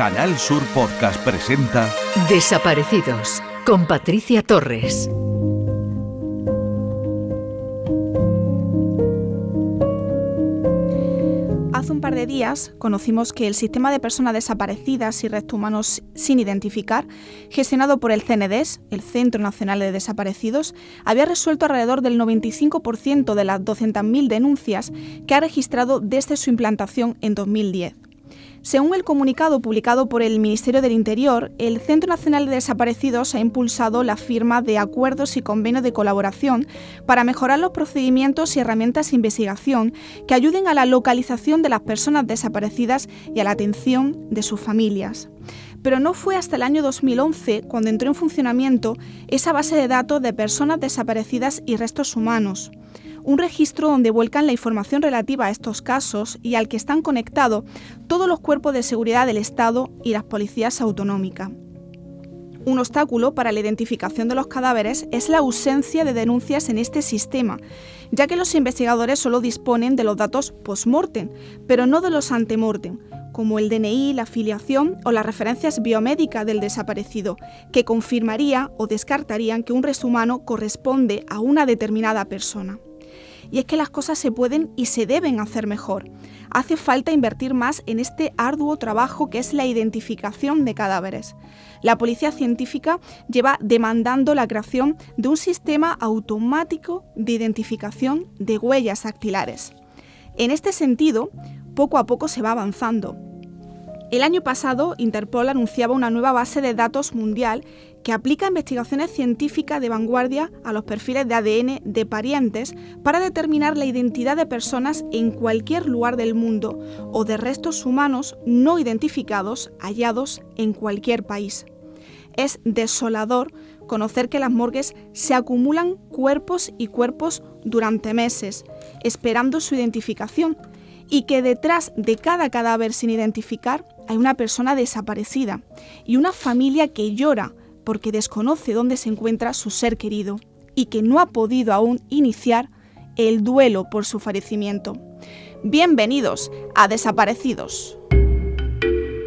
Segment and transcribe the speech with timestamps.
[0.00, 1.86] Canal Sur Podcast presenta
[2.30, 5.10] Desaparecidos con Patricia Torres.
[11.74, 16.02] Hace un par de días conocimos que el sistema de personas desaparecidas y restos humanos
[16.14, 17.06] sin identificar,
[17.50, 20.74] gestionado por el CNDES, el Centro Nacional de Desaparecidos,
[21.04, 24.92] había resuelto alrededor del 95% de las 200.000 denuncias
[25.26, 28.09] que ha registrado desde su implantación en 2010.
[28.62, 33.40] Según el comunicado publicado por el Ministerio del Interior, el Centro Nacional de Desaparecidos ha
[33.40, 36.66] impulsado la firma de acuerdos y convenios de colaboración
[37.06, 39.94] para mejorar los procedimientos y herramientas de investigación
[40.28, 44.60] que ayuden a la localización de las personas desaparecidas y a la atención de sus
[44.60, 45.30] familias.
[45.82, 48.94] Pero no fue hasta el año 2011 cuando entró en funcionamiento
[49.28, 52.70] esa base de datos de personas desaparecidas y restos humanos
[53.22, 57.64] un registro donde vuelcan la información relativa a estos casos y al que están conectados
[58.06, 61.50] todos los cuerpos de seguridad del Estado y las policías autonómicas.
[62.66, 67.00] Un obstáculo para la identificación de los cadáveres es la ausencia de denuncias en este
[67.00, 67.56] sistema,
[68.12, 71.30] ya que los investigadores solo disponen de los datos post-mortem,
[71.66, 72.98] pero no de los ante-mortem,
[73.32, 77.38] como el DNI, la afiliación o las referencias biomédicas del desaparecido,
[77.72, 82.78] que confirmaría o descartarían que un resto humano corresponde a una determinada persona.
[83.50, 86.10] Y es que las cosas se pueden y se deben hacer mejor.
[86.50, 91.36] Hace falta invertir más en este arduo trabajo que es la identificación de cadáveres.
[91.82, 99.04] La policía científica lleva demandando la creación de un sistema automático de identificación de huellas
[99.04, 99.72] dactilares.
[100.36, 101.30] En este sentido,
[101.74, 103.16] poco a poco se va avanzando.
[104.10, 107.64] El año pasado, Interpol anunciaba una nueva base de datos mundial
[108.02, 113.76] que aplica investigaciones científicas de vanguardia a los perfiles de ADN de parientes para determinar
[113.76, 116.78] la identidad de personas en cualquier lugar del mundo
[117.12, 121.66] o de restos humanos no identificados hallados en cualquier país.
[122.36, 123.52] Es desolador
[123.86, 128.64] conocer que las morgues se acumulan cuerpos y cuerpos durante meses,
[129.02, 130.56] esperando su identificación,
[131.10, 135.60] y que detrás de cada cadáver sin identificar hay una persona desaparecida
[136.04, 137.52] y una familia que llora
[137.84, 140.36] porque desconoce dónde se encuentra su ser querido
[140.74, 142.70] y que no ha podido aún iniciar
[143.16, 144.94] el duelo por su fallecimiento.
[145.62, 147.98] Bienvenidos a Desaparecidos.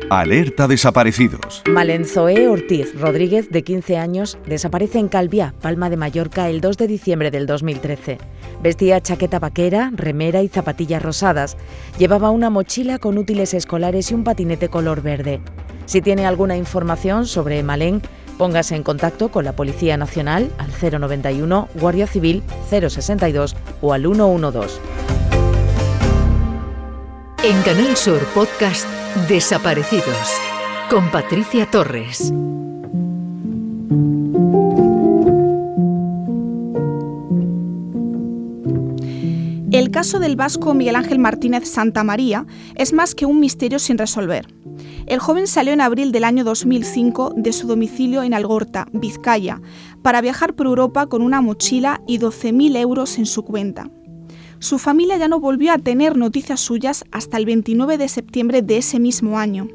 [0.09, 1.63] Alerta desaparecidos.
[1.67, 6.87] Malenzoe Ortiz Rodríguez, de 15 años, desaparece en Calviá, Palma de Mallorca, el 2 de
[6.87, 8.19] diciembre del 2013.
[8.61, 11.57] Vestía chaqueta vaquera, remera y zapatillas rosadas.
[11.97, 15.41] Llevaba una mochila con útiles escolares y un patinete color verde.
[15.85, 18.01] Si tiene alguna información sobre Malén,
[18.37, 24.79] póngase en contacto con la Policía Nacional al 091, Guardia Civil 062 o al 112.
[27.43, 28.87] En Canal Sur Podcast
[29.27, 30.17] Desaparecidos
[30.89, 32.31] con Patricia Torres.
[39.71, 42.45] El caso del vasco Miguel Ángel Martínez Santa María
[42.75, 44.45] es más que un misterio sin resolver.
[45.05, 49.61] El joven salió en abril del año 2005 de su domicilio en Algorta, Vizcaya,
[50.01, 53.89] para viajar por Europa con una mochila y 12.000 euros en su cuenta.
[54.59, 58.77] Su familia ya no volvió a tener noticias suyas hasta el 29 de septiembre de
[58.77, 59.67] ese mismo año.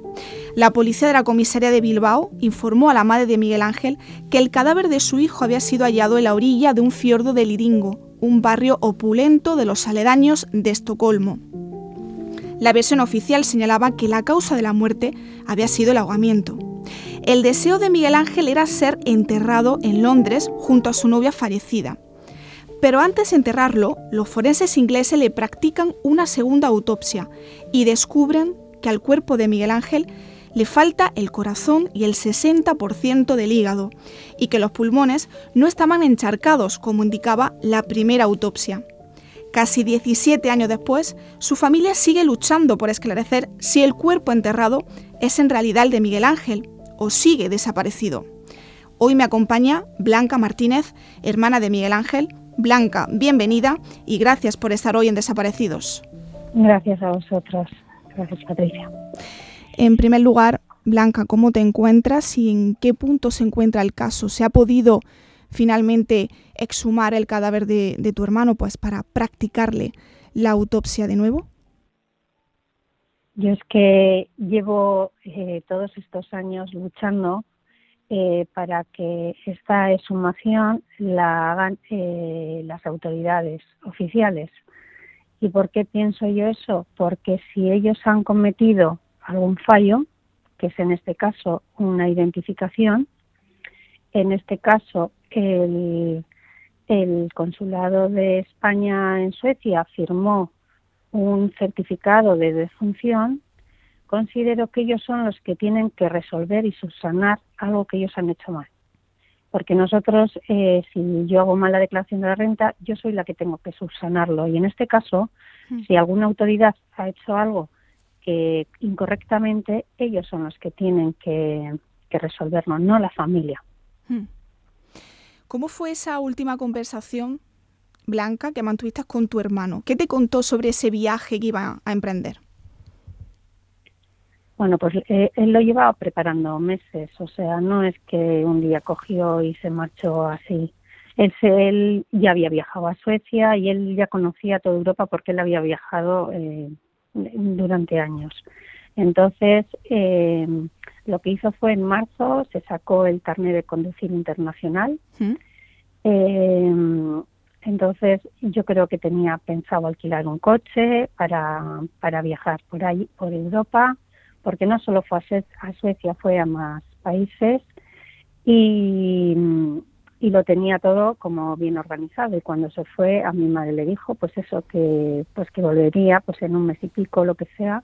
[0.57, 3.99] La policía de la comisaría de Bilbao informó a la madre de Miguel Ángel
[4.31, 7.35] que el cadáver de su hijo había sido hallado en la orilla de un fiordo
[7.35, 11.39] de Liringo, un barrio opulento de los aledaños de Estocolmo.
[12.61, 15.13] La versión oficial señalaba que la causa de la muerte
[15.47, 16.59] había sido el ahogamiento.
[17.25, 21.99] El deseo de Miguel Ángel era ser enterrado en Londres junto a su novia fallecida.
[22.81, 27.29] Pero antes de enterrarlo, los forenses ingleses le practican una segunda autopsia
[27.73, 30.07] y descubren que al cuerpo de Miguel Ángel
[30.55, 33.91] le falta el corazón y el 60% del hígado,
[34.39, 38.85] y que los pulmones no estaban encharcados como indicaba la primera autopsia.
[39.53, 44.87] Casi 17 años después, su familia sigue luchando por esclarecer si el cuerpo enterrado
[45.21, 46.69] es en realidad el de Miguel Ángel
[46.99, 48.27] o sigue desaparecido.
[48.99, 54.97] Hoy me acompaña Blanca Martínez, hermana de Miguel Ángel, Blanca, bienvenida y gracias por estar
[54.97, 56.03] hoy en Desaparecidos.
[56.55, 57.69] Gracias a vosotros.
[58.17, 58.91] Gracias, Patricia.
[59.77, 64.29] En primer lugar, Blanca, ¿cómo te encuentras y en qué punto se encuentra el caso?
[64.29, 65.01] ¿Se ha podido
[65.51, 69.93] finalmente exhumar el cadáver de, tu hermano pues para practicarle
[70.35, 71.47] la autopsia de nuevo?
[73.35, 77.45] Yo es que llevo eh, todos estos años luchando
[78.11, 84.51] eh, para que esta exhumación la hagan eh, las autoridades oficiales.
[85.41, 86.87] ¿Y por qué pienso yo eso?
[86.97, 90.05] Porque si ellos han cometido algún fallo,
[90.59, 93.07] que es en este caso una identificación.
[94.13, 96.25] En este caso, el,
[96.89, 100.51] el Consulado de España en Suecia firmó
[101.13, 103.43] un certificado de defunción,
[104.07, 108.31] considero que ellos son los que tienen que resolver y subsanar algo que ellos han
[108.31, 108.67] hecho mal.
[109.51, 113.25] Porque nosotros, eh, si yo hago mal la declaración de la renta, yo soy la
[113.25, 114.47] que tengo que subsanarlo.
[114.47, 115.31] Y en este caso,
[115.71, 115.85] mm.
[115.85, 117.71] si alguna autoridad ha hecho algo
[118.21, 121.79] que incorrectamente, ellos son los que tienen que,
[122.11, 123.63] resolverlo, no la familia.
[124.09, 124.25] Mm.
[125.49, 127.41] ¿Cómo fue esa última conversación,
[128.07, 129.83] Blanca, que mantuviste con tu hermano?
[129.87, 132.37] ¿Qué te contó sobre ese viaje que iba a emprender?
[134.59, 138.83] Bueno, pues eh, él lo llevaba preparando meses, o sea, no es que un día
[138.83, 140.75] cogió y se marchó así.
[141.17, 145.39] Él, él ya había viajado a Suecia y él ya conocía toda Europa porque él
[145.39, 146.69] había viajado eh,
[147.15, 148.35] durante años.
[148.97, 150.47] Entonces, eh,
[151.09, 155.01] lo que hizo fue en marzo, se sacó el carnet de conducir internacional.
[156.05, 157.23] Eh,
[157.63, 163.33] entonces, yo creo que tenía pensado alquilar un coche para, para viajar por ahí, por
[163.33, 163.97] Europa,
[164.43, 167.63] porque no solo fue a, Suecia, fue a más países
[168.45, 169.35] y,
[170.21, 172.37] y lo tenía todo como bien organizado.
[172.37, 176.21] Y cuando se fue, a mi madre le dijo, pues eso, que, pues que volvería,
[176.21, 177.83] pues en un mes y pico, lo que sea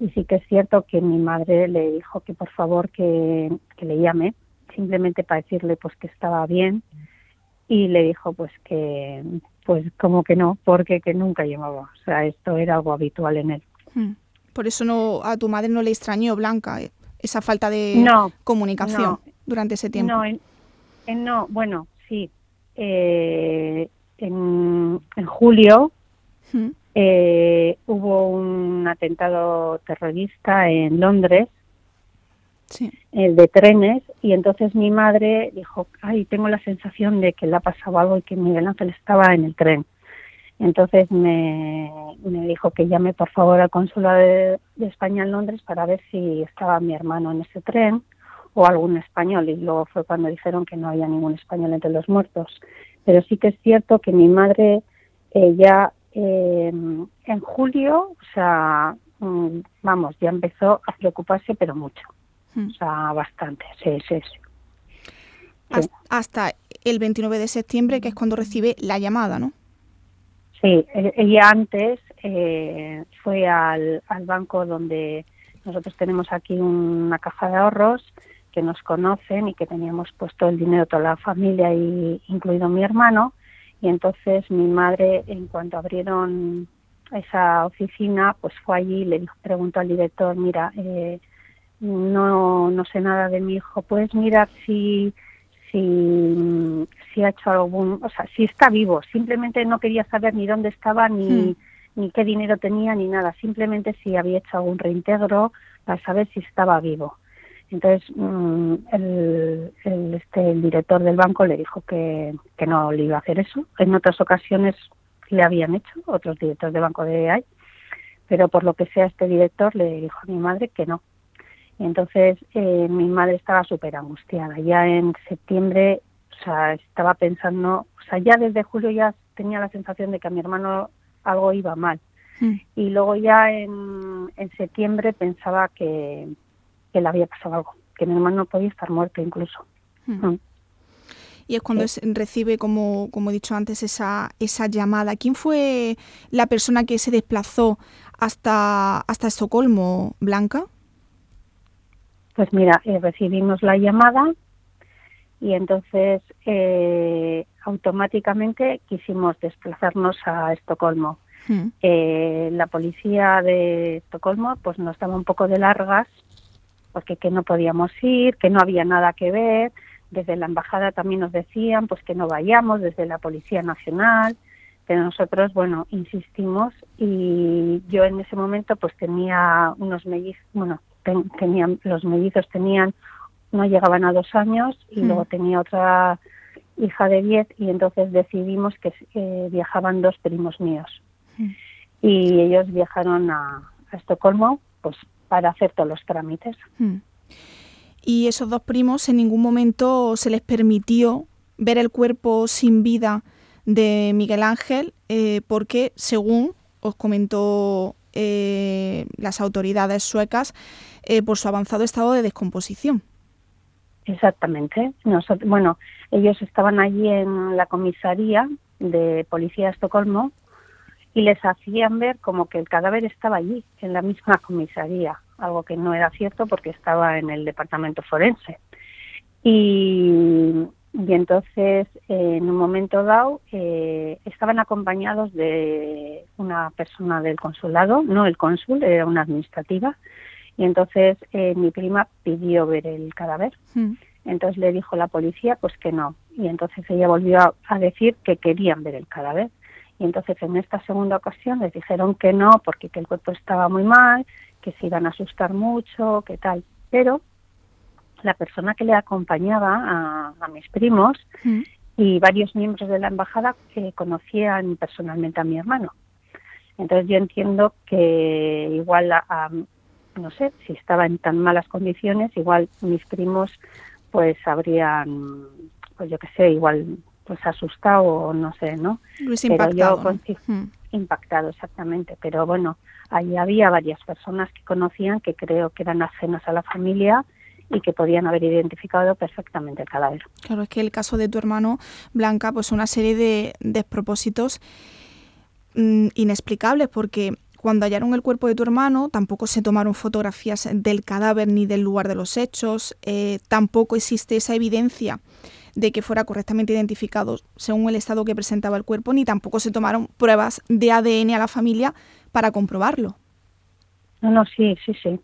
[0.00, 3.50] y sí que es cierto que mi madre le dijo que por favor que,
[3.80, 4.34] le llame
[4.74, 6.82] simplemente para decirle pues que estaba bien.
[7.66, 9.22] Y le dijo pues que
[9.64, 11.82] pues como que no porque que nunca llamaba.
[11.82, 13.62] O sea esto era algo habitual en él.
[13.94, 14.12] Hmm.
[14.52, 16.90] por eso no a tu madre no le extrañó Blanca eh,
[17.20, 18.04] esa falta de
[18.44, 20.12] comunicación durante ese tiempo.
[20.12, 22.30] No no bueno sí.
[22.76, 25.90] Eh, en, en julio
[26.52, 26.68] hmm
[27.00, 31.46] eh, hubo un atentado terrorista en Londres,
[33.12, 37.54] el de trenes, y entonces mi madre dijo, ay, tengo la sensación de que le
[37.54, 39.86] ha pasado algo y que Miguel Ángel estaba en el tren.
[40.58, 41.92] Entonces me,
[42.24, 46.80] dijo que llame por favor al consulado de, España en Londres para ver si estaba
[46.80, 48.02] mi hermano en ese tren
[48.54, 49.48] o algún español.
[49.48, 52.60] Y luego fue cuando dijeron que no había ningún español entre los muertos.
[53.04, 54.82] Pero sí que es cierto que mi madre
[55.32, 62.02] eh, ya eh, en julio, o sea, mm, vamos, ya empezó a preocuparse, pero mucho.
[62.54, 62.68] Hmm.
[62.68, 64.38] O sea, bastante, sí, sí, sí.
[66.08, 69.52] Hasta el 29 de septiembre, que es cuando recibe la llamada, ¿no?
[70.60, 75.24] Sí, ella antes eh, fue al, al banco donde
[75.64, 78.02] nosotros tenemos aquí una caja de ahorros
[78.52, 82.82] que nos conocen y que teníamos puesto el dinero toda la familia, y, incluido mi
[82.82, 83.34] hermano,
[83.80, 86.66] y entonces mi madre, en cuanto abrieron
[87.12, 91.20] esa oficina, pues fue allí y le dijo, preguntó al director, mira, eh,
[91.80, 95.14] no, no sé nada de mi hijo, puedes mirar si,
[95.70, 99.00] si, si ha hecho algún, o sea, si está vivo.
[99.12, 101.56] Simplemente no quería saber ni dónde estaba, ni, hmm.
[101.94, 103.34] ni qué dinero tenía, ni nada.
[103.40, 105.52] Simplemente si había hecho algún reintegro
[105.84, 107.16] para saber si estaba vivo.
[107.70, 109.72] Entonces, mm, el,
[110.14, 113.66] este, el director del banco le dijo que, que no le iba a hacer eso.
[113.78, 114.74] En otras ocasiones
[115.28, 117.44] le habían hecho, otros directores de banco de AI,
[118.26, 121.02] pero por lo que sea este director le dijo a mi madre que no.
[121.78, 124.58] entonces eh, mi madre estaba súper angustiada.
[124.58, 126.00] Ya en septiembre,
[126.32, 130.28] o sea, estaba pensando, o sea, ya desde julio ya tenía la sensación de que
[130.28, 130.90] a mi hermano
[131.24, 132.00] algo iba mal.
[132.40, 132.54] Mm.
[132.76, 136.28] Y luego ya en, en septiembre pensaba que,
[136.92, 139.64] que le había pasado algo, que mi hermano podía estar muerto incluso.
[140.06, 140.26] Hmm.
[140.26, 140.38] Mm.
[141.48, 145.16] Y es cuando recibe, como, como he dicho antes, esa, esa llamada.
[145.16, 145.96] ¿Quién fue
[146.30, 147.78] la persona que se desplazó
[148.18, 150.64] hasta, hasta Estocolmo, Blanca?
[152.34, 154.34] Pues mira, eh, recibimos la llamada
[155.40, 161.18] y entonces eh, automáticamente quisimos desplazarnos a Estocolmo.
[161.48, 161.68] Hmm.
[161.80, 166.06] Eh, la policía de Estocolmo pues nos daba un poco de largas
[166.98, 169.70] porque que no podíamos ir, que no había nada que ver.
[170.10, 174.36] Desde la embajada también nos decían pues que no vayamos, desde la Policía Nacional,
[174.84, 180.80] pero nosotros, bueno, insistimos y yo en ese momento pues tenía unos mellizos, bueno,
[181.38, 182.94] tenían, los mellizos tenían,
[183.52, 185.28] no llegaban a dos años y luego mm.
[185.28, 186.18] tenía otra
[186.78, 191.00] hija de diez y entonces decidimos que eh, viajaban dos primos míos.
[191.36, 191.50] Mm.
[192.02, 194.96] Y ellos viajaron a, a Estocolmo pues
[195.28, 196.56] para hacer todos los trámites.
[196.78, 196.96] Hmm.
[198.02, 201.26] Y esos dos primos en ningún momento se les permitió
[201.58, 203.22] ver el cuerpo sin vida
[203.66, 210.54] de Miguel Ángel, eh, porque según os comentó eh, las autoridades suecas
[211.02, 213.02] eh, por su avanzado estado de descomposición.
[214.06, 214.92] Exactamente.
[215.44, 215.78] bueno,
[216.10, 220.32] ellos estaban allí en la comisaría de policía de Estocolmo
[221.18, 225.64] y les hacían ver como que el cadáver estaba allí, en la misma comisaría, algo
[225.64, 228.60] que no era cierto porque estaba en el departamento forense.
[229.42, 238.24] Y, entonces, en un momento dado, eh, estaban acompañados de una persona del consulado, no
[238.24, 239.98] el cónsul, era una administrativa,
[240.56, 243.54] y entonces eh, mi prima pidió ver el cadáver.
[243.74, 243.94] Hmm.
[244.24, 246.14] Entonces le dijo la policía pues que no.
[246.36, 249.50] Y entonces ella volvió a, decir que querían ver el cadáver.
[249.98, 253.68] Y entonces en esta segunda ocasión les dijeron que no, porque que el cuerpo estaba
[253.68, 254.26] muy mal,
[254.62, 256.64] que se iban a asustar mucho, que tal.
[256.90, 257.20] Pero
[258.22, 261.62] la persona que le acompañaba a, mis primos hmm.
[261.96, 265.92] y varios miembros de la embajada que conocían personalmente a mi hermano.
[266.78, 269.50] Entonces yo entiendo que igual a,
[270.14, 273.58] no sé, si estaba en tan malas condiciones, igual mis primos
[274.10, 275.46] pues habrían,
[275.96, 279.00] pues yo qué sé, igual pues asustado o no sé, ¿no?
[279.20, 280.18] Luis impactado.
[280.46, 280.64] Hmm.
[280.92, 282.16] Impactado, exactamente.
[282.22, 282.78] Pero bueno,
[283.10, 287.24] ahí había varias personas que conocían que creo que eran ajenas a la familia
[287.70, 290.22] y que podían haber identificado perfectamente el cadáver.
[290.40, 291.78] Claro, es que el caso de tu hermano,
[292.14, 294.60] Blanca, pues una serie de despropósitos
[295.74, 301.04] mm, inexplicables porque cuando hallaron el cuerpo de tu hermano, tampoco se tomaron fotografías del
[301.04, 305.20] cadáver ni del lugar de los hechos, eh, tampoco existe esa evidencia
[305.74, 309.70] de que fuera correctamente identificado según el estado que presentaba el cuerpo, ni tampoco se
[309.70, 311.94] tomaron pruebas de ADN a la familia
[312.32, 313.16] para comprobarlo.
[314.20, 315.20] No, no, sí, sí, sí.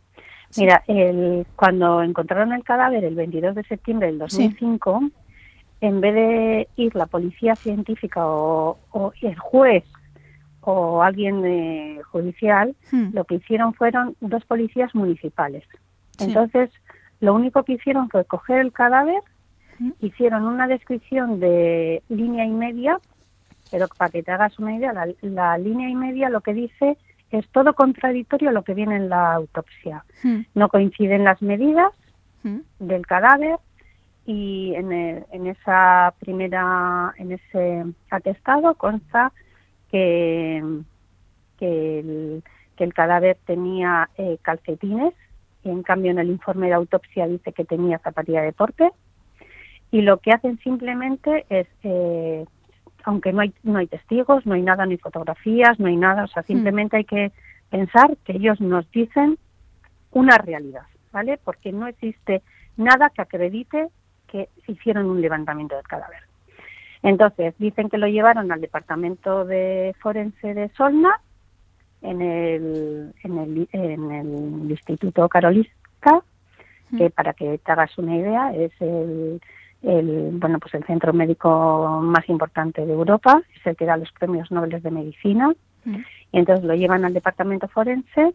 [0.57, 5.11] Mira, el, cuando encontraron el cadáver el 22 de septiembre del 2005,
[5.81, 9.85] en vez de ir la policía científica o, o el juez
[10.61, 13.09] o alguien judicial, hmm.
[13.13, 15.65] lo que hicieron fueron dos policías municipales.
[16.19, 16.71] Entonces,
[17.21, 19.21] lo único que hicieron fue coger el cadáver.
[20.00, 22.99] Hicieron una descripción de línea y media,
[23.71, 26.97] pero para que te hagas una idea, la, línea y media lo que dice
[27.31, 30.04] es todo contradictorio a lo que viene en la autopsia.
[30.23, 30.43] Hmm.
[30.54, 31.93] No coinciden las medidas
[32.78, 33.57] del cadáver
[34.26, 39.33] y en, en esa primera, en ese atestado consta
[39.90, 40.62] que,
[41.59, 42.43] que,
[42.78, 45.14] el, cadáver tenía eh, calcetines
[45.62, 48.90] y en cambio en el informe de autopsia dice que tenía zapatilla de deporte
[49.95, 52.45] y lo que hacen simplemente es eh,
[53.05, 56.27] aunque no hay no hay testigos no hay nada ni fotografías no hay nada o
[56.27, 56.47] sea hmm.
[56.47, 57.31] simplemente hay que
[57.71, 59.39] pensar que ellos nos dicen
[60.11, 60.83] una realidad
[61.13, 62.43] vale porque no existe
[62.77, 63.87] nada que acredite
[64.27, 66.25] que hicieron un levantamiento del cadáver.
[67.05, 71.21] Entonces, dicen que lo llevaron al departamento de forense de Solna,
[72.03, 76.23] en el, en el, en el Instituto Carolista,
[76.99, 79.41] que para que te hagas una idea, es el,
[79.87, 84.11] el, bueno, pues el centro médico más importante de Europa, es el que da los
[84.12, 85.53] premios Nobel de Medicina.
[86.33, 88.35] Y entonces lo llevan al departamento forense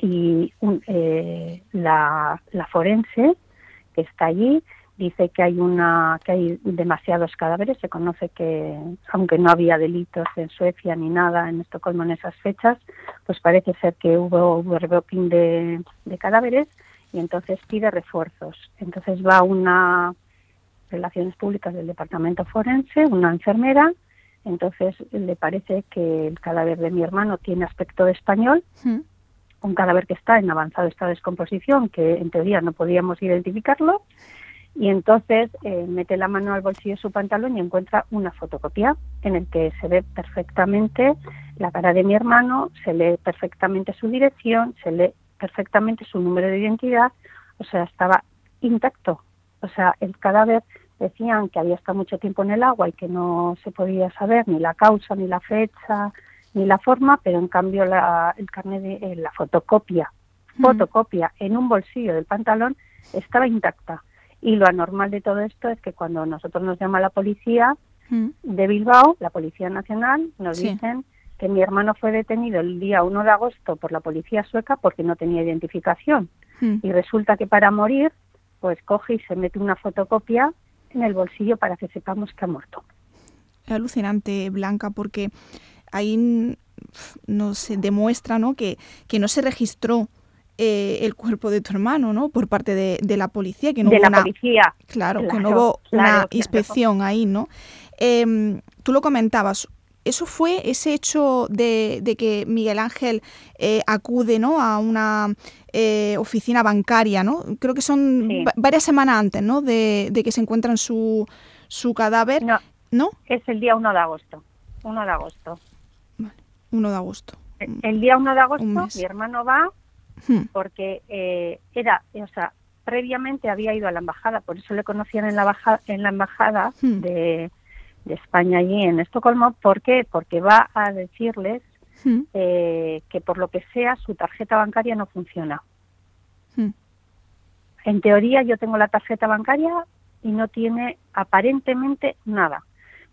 [0.00, 0.52] y
[0.86, 3.36] eh, la, la forense
[3.94, 4.62] que está allí
[4.96, 7.78] dice que hay una que hay demasiados cadáveres.
[7.80, 8.78] Se conoce que
[9.12, 12.78] aunque no había delitos en Suecia ni nada en Estocolmo en esas fechas
[13.26, 16.68] pues parece ser que hubo overbooking de, de cadáveres
[17.12, 18.56] y entonces pide refuerzos.
[18.78, 20.14] Entonces va una
[20.90, 23.92] relaciones públicas del departamento forense una enfermera.
[24.44, 28.62] Entonces le parece que el cadáver de mi hermano tiene aspecto de español
[29.62, 34.02] un cadáver que está en avanzado estado de descomposición que en teoría no podíamos identificarlo.
[34.74, 38.94] Y entonces eh, mete la mano al bolsillo de su pantalón y encuentra una fotocopia
[39.22, 41.14] en el que se ve perfectamente
[41.56, 46.48] la cara de mi hermano, se lee perfectamente su dirección, se lee perfectamente su número
[46.48, 47.10] de identidad,
[47.56, 48.22] o sea, estaba
[48.60, 49.22] intacto.
[49.66, 50.62] O sea, el cadáver
[50.98, 54.46] decían que había estado mucho tiempo en el agua y que no se podía saber
[54.48, 56.12] ni la causa, ni la fecha,
[56.54, 60.10] ni la forma, pero en cambio la, el carnet de eh, la fotocopia,
[60.60, 62.76] fotocopia en un bolsillo del pantalón
[63.12, 64.02] estaba intacta.
[64.40, 67.76] Y lo anormal de todo esto es que cuando nosotros nos llama la policía
[68.08, 68.28] mm.
[68.42, 71.04] de Bilbao, la Policía Nacional, nos dicen
[71.38, 75.02] que mi hermano fue detenido el día 1 de agosto por la policía sueca porque
[75.02, 76.28] no tenía identificación.
[76.60, 76.76] Mm.
[76.82, 78.12] Y resulta que para morir,
[78.60, 80.52] pues coge y se mete una fotocopia
[80.90, 82.84] en el bolsillo para que sepamos que ha muerto.
[83.64, 85.30] Es alucinante, Blanca, porque
[85.92, 86.56] ahí
[87.26, 88.54] nos demuestra ¿no?
[88.54, 90.08] Que, que no se registró
[90.58, 92.30] eh, el cuerpo de tu hermano, ¿no?
[92.30, 93.74] Por parte de, la policía.
[93.74, 94.72] Que no de la policía.
[94.86, 97.48] Claro, que no hubo una inspección ahí, ¿no?
[97.98, 99.68] Em, tú lo comentabas,
[100.08, 103.22] eso fue ese hecho de, que Miguel Ángel
[103.58, 104.60] eh, acude ¿no?
[104.60, 105.34] a una
[105.72, 107.42] eh, oficina bancaria, ¿no?
[107.58, 109.62] Creo que son varias semanas antes, ¿no?
[109.62, 111.26] De, que se encuentran su,
[111.68, 112.42] su cadáver.
[112.42, 112.58] No,
[112.90, 114.42] no, es el día 1 de agosto.
[114.84, 115.58] 1 de agosto.
[116.18, 116.34] Vale,
[116.70, 117.34] 1 de agosto.
[117.58, 119.70] El, día 1 de agosto mi hermano va
[120.28, 120.42] hmm.
[120.52, 122.52] porque eh, era, o sea,
[122.84, 126.72] previamente había ido a la embajada, por eso le conocían en la, en la embajada
[126.80, 127.00] hmm.
[127.00, 127.50] de,
[128.06, 129.52] de, España allí en Estocolmo.
[129.60, 130.06] ¿Por qué?
[130.10, 131.62] Porque va a decirles
[132.04, 132.20] hmm.
[132.34, 135.62] eh, que por lo que sea su tarjeta bancaria no funciona.
[137.84, 139.86] En teoría yo tengo la tarjeta bancaria
[140.20, 142.64] y no tiene aparentemente nada,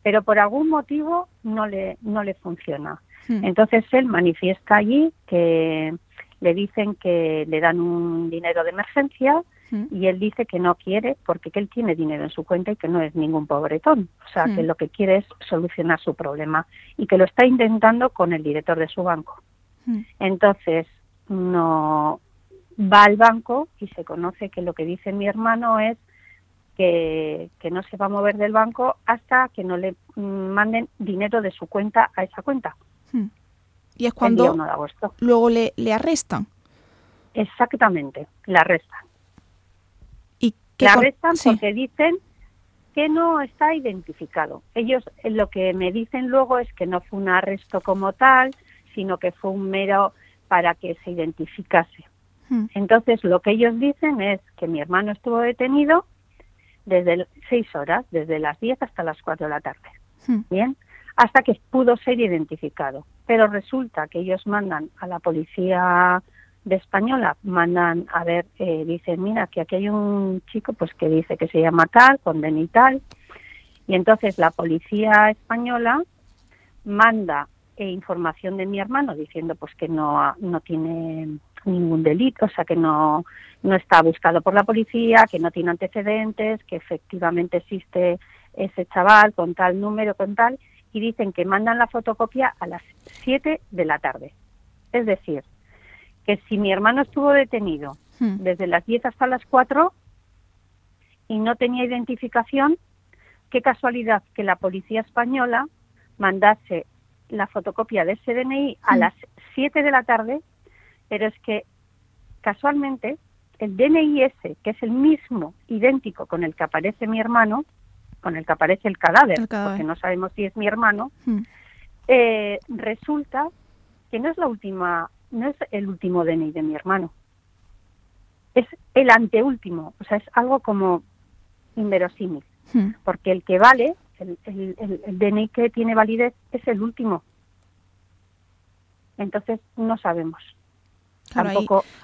[0.01, 2.99] pero por algún motivo no le, no le funciona.
[3.27, 3.45] Hmm.
[3.45, 5.93] Entonces él manifiesta allí que
[6.41, 9.43] le dicen que le dan un dinero de emergencia
[9.91, 12.75] y él dice que no quiere porque que él tiene dinero en su cuenta y
[12.75, 14.09] que no es ningún pobretón.
[14.25, 14.67] O sea, que hmm.
[14.67, 18.77] lo que quiere es solucionar su problema y que lo está intentando con el director
[18.77, 19.41] de su banco.
[20.19, 20.87] Entonces,
[21.27, 22.21] no
[22.79, 25.97] va al banco y se conoce que lo que dice mi hermano es
[26.77, 31.41] que, que, no se va a mover del banco hasta que no le manden dinero
[31.41, 32.75] de su cuenta a esa cuenta.
[33.95, 34.55] Y es cuando
[35.19, 36.47] luego le, le arrestan.
[37.33, 39.01] Exactamente, le arrestan.
[40.83, 42.17] ¿Y le arrestan porque dicen
[42.93, 44.61] que no está identificado.
[44.75, 48.51] Ellos eh, lo que me dicen luego es que no fue un arresto como tal,
[48.93, 50.13] sino que fue un mero
[50.47, 52.05] para que se identificase.
[52.49, 52.65] Hmm.
[52.75, 56.05] Entonces, lo que ellos dicen es que mi hermano estuvo detenido
[56.85, 59.89] desde seis horas, desde las 10 hasta las 4 de la tarde.
[60.27, 60.41] Hmm.
[60.49, 60.77] Bien,
[61.15, 63.05] hasta que pudo ser identificado.
[63.25, 66.21] Pero resulta que ellos mandan a la policía
[66.65, 71.09] de española, mandan a ver, eh, dicen, mira, que aquí hay un chico pues que
[71.09, 73.01] dice que se llama tal, con y tal,
[73.87, 76.01] y entonces la policía española
[76.85, 82.49] manda eh, información de mi hermano diciendo pues que no, no tiene ningún delito, o
[82.49, 83.25] sea que no,
[83.61, 88.19] no está buscado por la policía, que no tiene antecedentes, que efectivamente existe
[88.53, 90.59] ese chaval con tal número, con tal,
[90.91, 92.83] y dicen que mandan la fotocopia a las
[93.23, 94.33] 7 de la tarde.
[94.91, 95.43] Es decir,
[96.25, 98.37] que si mi hermano estuvo detenido hmm.
[98.37, 99.93] desde las 10 hasta las 4
[101.27, 102.77] y no tenía identificación,
[103.49, 105.67] qué casualidad que la policía española
[106.17, 106.85] mandase
[107.29, 108.99] la fotocopia de ese DNI a hmm.
[108.99, 109.13] las
[109.55, 110.41] 7 de la tarde,
[111.09, 111.63] pero es que
[112.41, 113.17] casualmente
[113.59, 117.65] el DNI ese, que es el mismo, idéntico con el que aparece mi hermano,
[118.21, 121.41] con el que aparece el cadáver, porque no sabemos si es mi hermano, hmm.
[122.07, 123.47] eh, resulta
[124.11, 127.11] que no es la última, no es el último DNI de mi hermano,
[128.55, 131.03] es el anteúltimo, o sea, es algo como
[131.75, 132.43] inverosímil,
[132.73, 132.91] hmm.
[133.03, 137.23] porque el que vale, el, el DNI que tiene validez es el último.
[139.17, 140.41] Entonces no sabemos.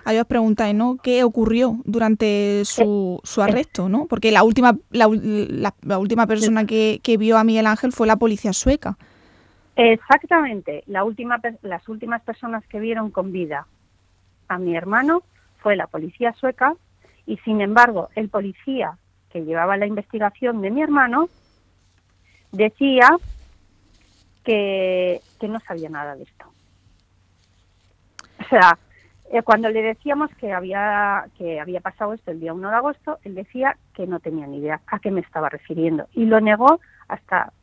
[0.05, 0.97] Ahí, os preguntáis, ¿no?
[0.97, 4.07] ¿Qué ocurrió durante su, su arresto, no?
[4.07, 8.97] Porque la última, la, última persona que, vio a Miguel Ángel fue la policía sueca.
[9.81, 10.83] Exactamente.
[10.87, 11.05] Las
[11.87, 13.65] últimas personas que vieron con vida
[14.49, 15.23] a mi hermano
[15.59, 16.75] fue la policía sueca
[17.25, 18.97] y, sin embargo, el policía
[19.29, 21.29] que llevaba la investigación de mi hermano
[22.51, 23.07] decía
[24.43, 26.45] que, que no sabía nada de esto.
[28.41, 28.77] O sea,
[29.31, 33.19] eh, cuando le decíamos que había, que había pasado esto el día 1 de agosto,
[33.23, 36.81] él decía que no tenía ni idea a qué me estaba refiriendo y lo negó
[37.07, 37.53] hasta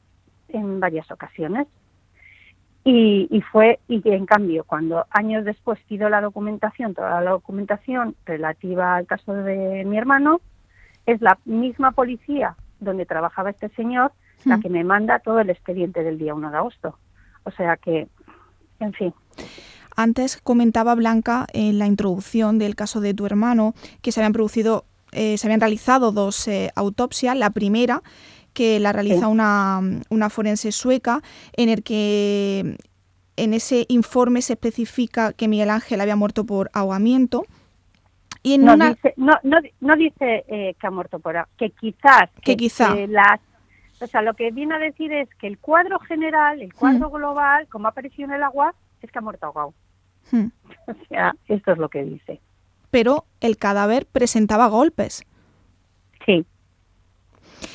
[0.48, 1.66] en varias ocasiones.
[2.88, 8.14] Y, y, fue, y en cambio, cuando años después pido la documentación, toda la documentación
[8.24, 10.40] relativa al caso de mi hermano,
[11.04, 14.12] es la misma policía donde trabajaba este señor
[14.44, 14.62] la hmm.
[14.62, 16.96] que me manda todo el expediente del día 1 de agosto.
[17.42, 18.06] O sea que,
[18.78, 19.12] en fin.
[19.96, 24.84] Antes comentaba Blanca en la introducción del caso de tu hermano que se habían producido,
[25.10, 27.36] eh, se habían realizado dos eh, autopsias.
[27.36, 28.02] La primera
[28.56, 32.76] que la realiza una, forense sueca, en el que
[33.36, 37.44] en ese informe se especifica que Miguel Ángel había muerto por ahogamiento.
[38.42, 42.94] Y no, dice, no, no, dice eh, que ha muerto por que quizás que, quizá
[43.08, 43.40] las
[44.00, 47.12] o sea lo que viene a decir es que el cuadro general el cuadro mm.
[47.12, 49.74] global como ha aparecido en el agua es que ha muerto ahogado
[50.30, 50.46] Hmm.
[50.86, 52.40] O sea, esto es lo que dice.
[52.90, 55.24] Pero el cadáver presentaba golpes.
[56.24, 56.44] Sí.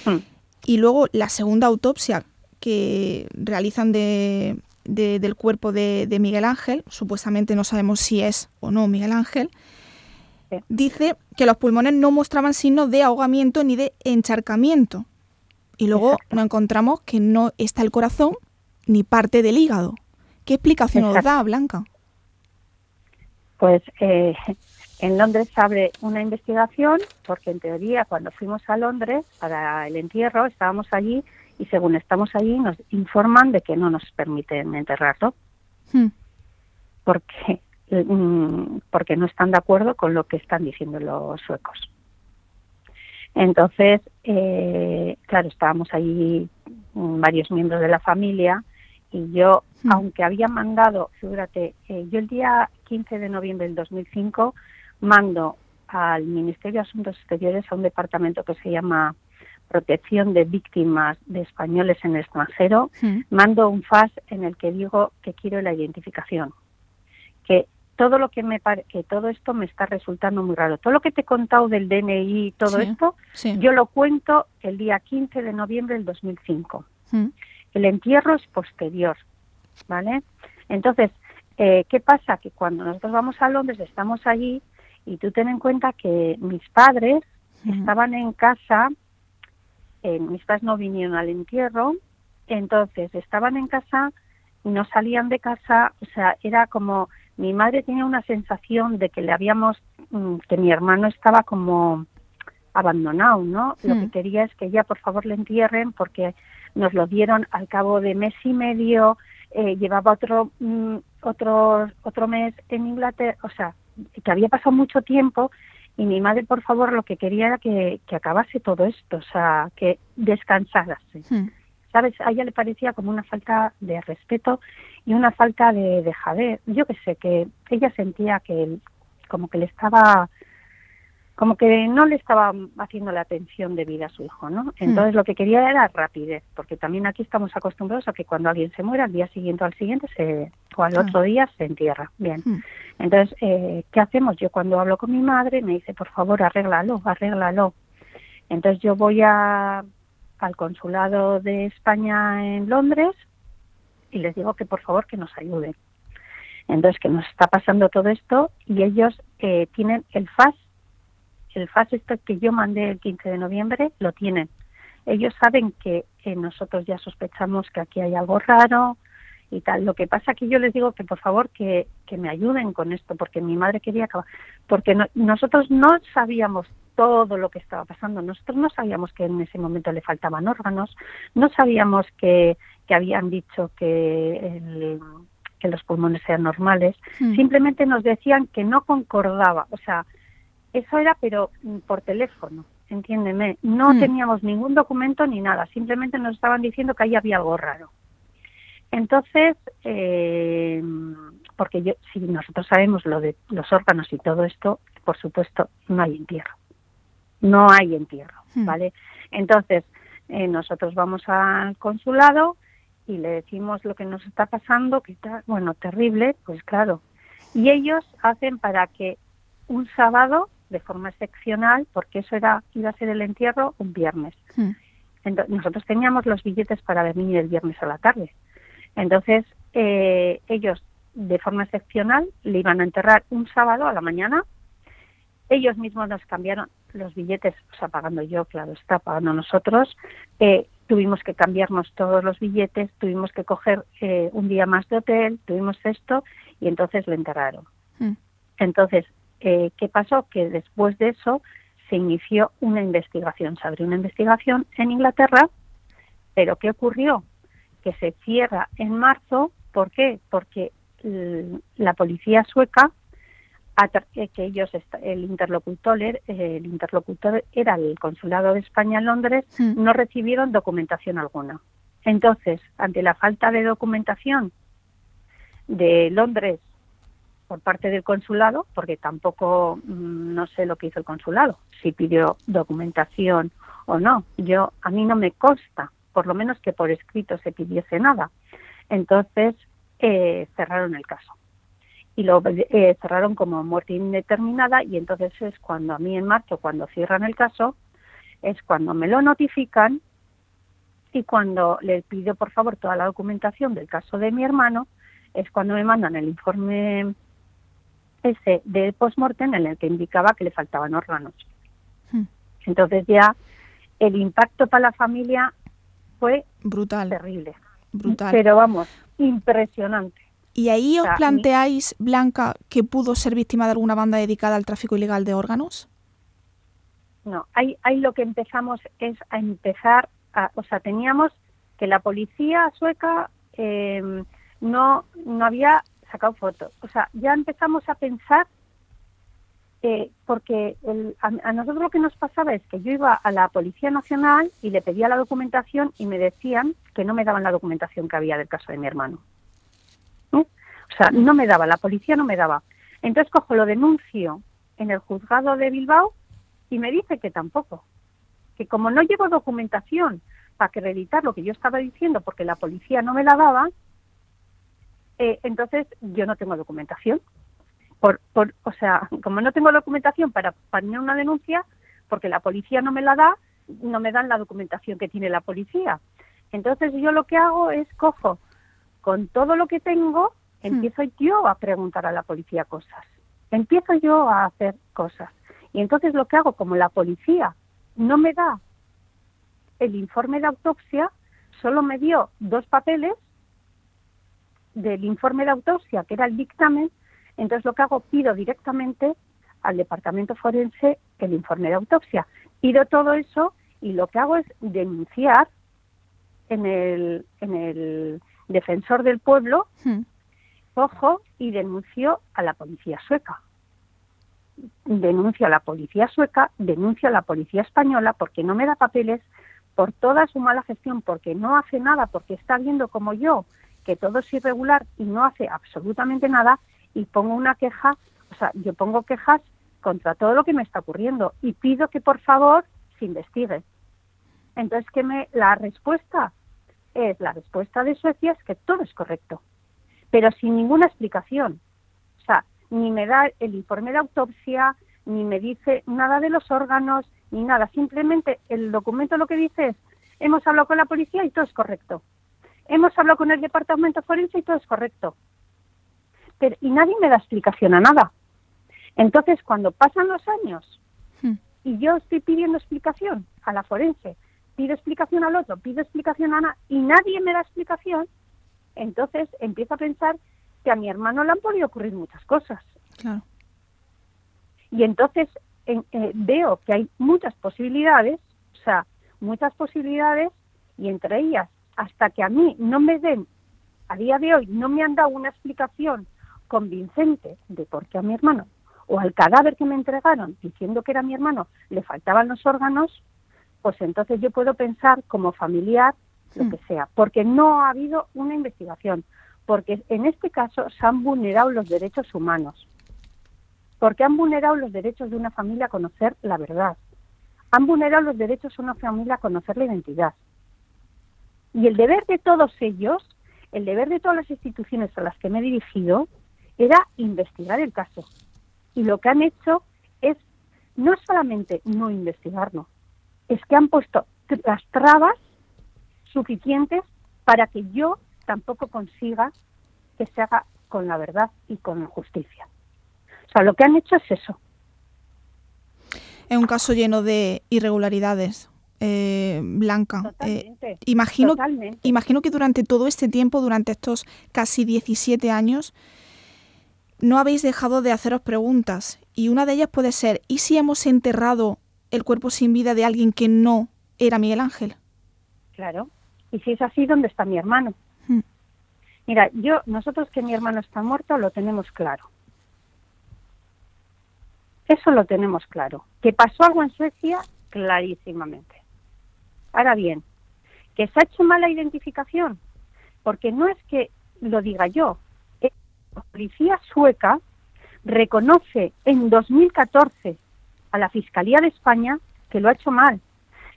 [0.05, 0.17] Hmm.
[0.65, 2.25] Y luego la segunda autopsia
[2.59, 8.87] que realizan de, del cuerpo de, Miguel Ángel, supuestamente no sabemos si es o no
[8.87, 9.49] Miguel Ángel,
[10.69, 15.05] dice que los pulmones no mostraban signos de ahogamiento ni de encharcamiento.
[15.77, 18.33] Y luego nos encontramos que no está el corazón
[18.85, 19.95] ni parte del hígado.
[20.45, 21.83] ¿Qué explicación os da, Blanca?
[23.57, 24.33] Pues eh,
[25.01, 29.95] en Londres se abre una investigación porque en teoría cuando fuimos a Londres para el
[29.95, 31.23] entierro estábamos allí
[31.57, 35.33] y según estamos allí nos informan de que no nos permiten enterrarlo
[35.91, 36.07] hmm.
[37.03, 41.89] porque mm, porque no están de acuerdo con lo que están diciendo los suecos.
[43.33, 46.49] Entonces, eh, claro, estábamos allí
[46.93, 48.63] varios miembros de la familia
[49.11, 49.91] y yo, hmm.
[49.93, 54.53] aunque había mandado, fíjate, eh, yo el día 15 de noviembre del 2005
[55.01, 59.15] mando al Ministerio de Asuntos Exteriores a un departamento que se llama
[59.67, 63.21] Protección de Víctimas de Españoles en el extranjero, hmm.
[63.29, 66.53] mando un FAS en el que digo que quiero la identificación,
[67.45, 68.59] que todo lo que me
[68.89, 70.77] que todo esto me está resultando muy raro.
[70.77, 73.15] Todo lo que te he contado del DNI y todo esto,
[73.59, 76.85] yo lo cuento el día 15 de noviembre del 2005.
[77.11, 77.27] Hmm.
[77.73, 79.17] El entierro es posterior,
[79.87, 80.23] ¿vale?
[80.67, 81.11] Entonces,
[81.57, 82.37] eh, ¿qué pasa?
[82.37, 84.61] Que cuando nosotros vamos a Londres, estamos allí
[85.05, 87.23] y tú ten en cuenta que mis padres
[87.65, 88.89] estaban en casa,
[90.03, 91.93] eh, mis padres no vinieron al entierro,
[92.47, 94.11] entonces estaban en casa,
[94.63, 99.21] no salían de casa, o sea, era como mi madre tenía una sensación de que
[99.21, 99.77] le habíamos,
[100.09, 102.05] mm, que mi hermano estaba como
[102.73, 103.75] abandonado, ¿no?
[103.83, 106.35] Lo que quería es que ella por favor le entierren porque
[106.73, 109.17] nos lo dieron al cabo de mes y medio,
[109.51, 113.75] eh, llevaba otro, mm, otro, otro mes en Inglaterra, o sea,
[114.23, 115.51] que había pasado mucho tiempo
[115.97, 119.69] y mi madre, por favor, lo que quería era que, acabase todo esto, o sea,
[119.75, 121.23] que descansarase.
[121.29, 121.49] Hmm.
[121.91, 122.13] ¿Sabes?
[122.21, 124.61] A ella le parecía como una falta de respeto
[125.05, 126.61] y una falta de dejadez.
[126.65, 128.77] Yo que sé, que ella sentía que
[129.27, 130.29] como que le estaba
[131.41, 134.65] como que no le estaba haciendo la atención debida a su hijo, ¿no?
[134.65, 134.73] Hmm.
[134.77, 138.71] Entonces lo que quería era rapidez, porque también aquí estamos acostumbrados a que cuando alguien
[138.73, 142.11] se muera, al día siguiente o al siguiente se, o al otro día se entierra.
[142.19, 142.43] Bien.
[142.45, 142.59] Hmm.
[142.99, 144.35] Entonces, eh, ¿qué hacemos?
[144.37, 147.73] Yo cuando hablo con mi madre me dice, por favor, arréglalo, arréglalo.
[148.47, 149.83] Entonces yo voy a,
[150.37, 153.15] al consulado de España en Londres
[154.11, 155.73] y les digo que por favor que nos ayuden.
[156.67, 160.53] Entonces, que nos está pasando todo esto y ellos eh, tienen el FAS
[161.55, 164.49] el FAS este que yo mandé el 15 de noviembre lo tienen.
[165.05, 168.97] Ellos saben que eh, nosotros ya sospechamos que aquí hay algo raro
[169.49, 169.83] y tal.
[169.83, 172.93] Lo que pasa que yo les digo que por favor que, que me ayuden con
[172.93, 174.25] esto porque mi madre quería acabar.
[174.67, 178.21] Porque nosotros no sabíamos todo lo que estaba pasando.
[178.21, 180.95] Nosotros no sabíamos que en ese momento le faltaban órganos,
[181.33, 184.99] no sabíamos que, que habían dicho que,
[185.59, 186.95] que los pulmones eran normales.
[187.19, 187.35] Hmm.
[187.35, 189.67] Simplemente nos decían que no concordaba.
[189.71, 190.05] O sea,
[190.73, 193.57] eso era, pero mm, por teléfono, entiéndeme.
[193.61, 193.99] No hmm.
[193.99, 197.89] teníamos ningún documento ni nada, simplemente nos estaban diciendo que ahí había algo raro.
[198.91, 200.83] Entonces, eh,
[201.55, 206.03] porque yo, si nosotros sabemos lo de los órganos y todo esto, por supuesto, no
[206.03, 206.55] hay entierro.
[207.39, 208.65] No hay entierro, hmm.
[208.65, 208.93] ¿vale?
[209.31, 209.83] Entonces,
[210.29, 212.57] eh, nosotros vamos al consulado
[213.07, 217.01] y le decimos lo que nos está pasando, que está, bueno, terrible, pues claro.
[217.53, 219.17] Y ellos hacen para que
[219.67, 224.33] un sábado de forma excepcional, porque eso era iba a ser el entierro un viernes.
[224.55, 224.71] Hmm.
[225.23, 228.33] Entonces, nosotros teníamos los billetes para venir el viernes a la tarde.
[228.95, 234.43] Entonces, eh, ellos, de forma excepcional, le iban a enterrar un sábado a la mañana.
[235.49, 239.95] Ellos mismos nos cambiaron los billetes, o sea, pagando yo, claro, está pagando nosotros.
[240.39, 244.97] Eh, tuvimos que cambiarnos todos los billetes, tuvimos que coger eh, un día más de
[244.97, 246.23] hotel, tuvimos esto
[246.59, 247.65] y entonces le enterraron.
[247.99, 248.13] Hmm.
[248.57, 249.05] Entonces,
[249.41, 250.27] eh, ¿qué pasó?
[250.29, 251.41] Que después de eso
[251.89, 255.49] se inició una investigación, se abrió una investigación en Inglaterra,
[256.33, 257.23] pero ¿qué ocurrió?
[257.83, 260.19] Que se cierra en marzo, ¿por qué?
[260.29, 260.71] Porque
[261.75, 262.91] la policía sueca,
[264.13, 264.69] eh, que ellos,
[265.01, 271.59] el interlocutor, el interlocutor era el consulado de España en Londres, no recibieron documentación alguna.
[272.03, 274.51] Entonces, ante la falta de documentación
[275.67, 276.59] de Londres
[277.51, 281.91] por parte del consulado, porque tampoco mm, no sé lo que hizo el consulado, si
[281.91, 283.51] pidió documentación
[283.87, 284.23] o no.
[284.37, 288.31] Yo a mí no me consta, por lo menos que por escrito se pidiese nada.
[288.87, 289.55] Entonces
[289.99, 291.33] eh, cerraron el caso
[292.15, 296.57] y lo eh, cerraron como muerte indeterminada y entonces es cuando a mí en marzo,
[296.57, 297.75] cuando cierran el caso,
[298.41, 299.99] es cuando me lo notifican
[301.11, 304.87] y cuando le pido por favor toda la documentación del caso de mi hermano,
[305.33, 307.13] es cuando me mandan el informe
[308.23, 311.33] ese de postmortem en el que indicaba que le faltaban órganos.
[312.11, 312.23] Hmm.
[312.65, 313.35] Entonces ya
[313.99, 315.53] el impacto para la familia
[316.19, 317.53] fue brutal, terrible,
[317.91, 318.31] Brutal.
[318.31, 320.21] Pero vamos, impresionante.
[320.53, 324.55] ¿Y ahí os O sea, planteáis, Blanca, que pudo ser víctima de alguna banda dedicada
[324.55, 325.89] al tráfico ilegal de órganos?
[327.23, 331.31] No, ahí, ahí lo que empezamos es a empezar, a, o sea, teníamos
[331.77, 334.23] que la policía sueca eh,
[334.59, 336.73] no, no había sacado fotos.
[336.81, 338.47] O sea, ya empezamos a pensar,
[339.81, 343.47] eh, porque el- a, nosotros lo que nos pasaba es que yo iba a la
[343.47, 347.51] Policía Nacional y le pedía la documentación y me decían que no me daban la
[347.51, 349.19] documentación que había del caso de mi hermano.
[350.33, 352.63] O sea, no me daba, la policía no me daba.
[353.01, 354.41] Entonces cojo, lo denuncio
[354.77, 356.13] en el juzgado de Bilbao
[356.69, 357.85] y me dice que tampoco.
[358.57, 360.21] Que como no llevo documentación
[360.57, 363.69] para acreditar lo que yo estaba diciendo porque la policía no me la daba,
[365.17, 367.21] eh, entonces yo no tengo documentación.
[367.99, 371.65] Por, por, o sea, como no tengo documentación para poner una denuncia,
[372.09, 375.41] porque la policía no me la da, no me dan la documentación que tiene la
[375.41, 375.99] policía.
[376.51, 378.39] Entonces yo lo que hago es cojo
[379.01, 383.05] con todo lo que tengo, empiezo yo a preguntar a la policía cosas.
[383.49, 385.29] Empiezo yo a hacer cosas.
[385.73, 387.55] Y entonces lo que hago, como la policía
[387.95, 388.59] no me da
[389.79, 391.11] el informe de autopsia,
[391.61, 393.13] solo me dio dos papeles
[394.73, 396.91] del informe de autopsia, que era el dictamen,
[397.37, 399.13] entonces lo que hago, pido directamente
[399.61, 402.27] al departamento forense el informe de autopsia.
[402.59, 405.47] Pido todo eso y lo que hago es denunciar
[406.49, 410.01] en el, en el defensor del pueblo, Hmm.
[410.73, 413.41] cojo y denuncio a la policía sueca.
[414.85, 419.21] Denuncio a la policía sueca, denuncio a la policía española porque no me da papeles,
[419.75, 423.45] por toda su mala gestión, porque no hace nada, porque está viendo como yo
[423.83, 426.59] que todo es irregular y no hace absolutamente nada
[426.93, 427.97] y pongo una queja,
[428.31, 429.41] o sea, yo pongo quejas
[429.81, 432.65] contra todo lo que me está ocurriendo y pido que por favor
[432.99, 433.63] se investigue.
[434.55, 436.33] Entonces, que me la respuesta
[436.93, 439.41] es la respuesta de Suecia es que todo es correcto,
[440.09, 441.59] pero sin ninguna explicación.
[442.17, 446.49] O sea, ni me da el informe de autopsia, ni me dice nada de los
[446.51, 447.67] órganos, ni nada.
[447.73, 449.75] Simplemente el documento lo que dice es,
[450.19, 452.01] hemos hablado con la policía y todo es correcto.
[452.71, 455.15] Hemos hablado con el departamento forense y todo es correcto.
[456.39, 458.13] Pero, y nadie me da explicación a nada.
[458.95, 460.79] Entonces, cuando pasan los años
[461.21, 461.33] Hmm.
[461.65, 464.15] y yo estoy pidiendo explicación a la forense,
[464.55, 468.07] pido explicación al otro, pido explicación a Ana y nadie me da explicación,
[468.75, 470.15] entonces empiezo a pensar
[470.63, 472.63] que a mi hermano le han podido ocurrir muchas cosas.
[472.97, 473.21] Claro.
[474.71, 475.27] Y entonces
[475.65, 478.19] en- eh, veo que hay muchas posibilidades,
[478.53, 478.85] o sea,
[479.19, 480.31] muchas posibilidades,
[480.77, 481.49] y entre ellas,
[481.81, 483.27] hasta que a mí no me den,
[483.87, 486.05] a día de hoy, no me han dado una explicación
[486.47, 488.47] convincente de por qué a mi hermano,
[488.87, 493.03] o al cadáver que me entregaron diciendo que era mi hermano, le faltaban los órganos,
[493.61, 495.95] pues entonces yo puedo pensar como familiar
[496.35, 499.03] lo que sea, porque no ha habido una investigación,
[499.45, 502.67] porque en este caso se han vulnerado los derechos humanos
[503.81, 506.77] porque han vulnerado los derechos de una familia a conocer la verdad.
[507.49, 510.13] Han vulnerado los derechos de una familia a conocer la identidad.
[511.53, 513.03] Y el deber de todos ellos,
[513.51, 516.07] el deber de todas las instituciones a las que me he dirigido,
[516.57, 518.05] era investigar el caso.
[518.75, 519.63] Y lo que han hecho
[520.01, 520.17] es
[520.75, 522.67] no solamente no investigarlo,
[523.27, 524.05] es que han puesto
[524.45, 525.17] las trabas
[526.03, 526.81] suficientes
[527.25, 529.31] para que yo tampoco consiga
[529.97, 532.47] que se haga con la verdad y con la justicia.
[533.27, 534.39] O sea, lo que han hecho es eso.
[536.29, 538.49] Es un caso lleno de irregularidades,
[538.81, 539.99] eh, Blanca.
[539.99, 540.77] Eh, Totalmente.
[540.85, 541.79] imagino, Totalmente.
[541.83, 545.73] imagino que durante todo este tiempo, durante estos casi 17 años,
[546.99, 548.99] no habéis dejado de haceros preguntas.
[549.13, 551.59] Y una de ellas puede ser, ¿y si hemos enterrado
[551.91, 553.67] el cuerpo sin vida de alguien que no
[553.99, 554.75] era Miguel Ángel?
[555.55, 555.89] Claro.
[556.31, 557.75] Y si es así, ¿dónde está mi hermano?
[558.07, 558.21] Hmm.
[559.05, 562.09] Mira, yo, nosotros que mi hermano está muerto, lo tenemos claro.
[564.67, 565.85] Eso lo tenemos claro.
[566.01, 568.60] Que pasó algo en Suecia, clarísimamente.
[569.53, 570.03] Ahora bien,
[570.75, 572.39] que se ha hecho mala identificación,
[573.03, 574.97] porque no es que lo diga yo,
[575.95, 577.19] la policía sueca
[577.83, 580.15] reconoce en 2014
[580.71, 583.01] a la Fiscalía de España que lo ha hecho mal.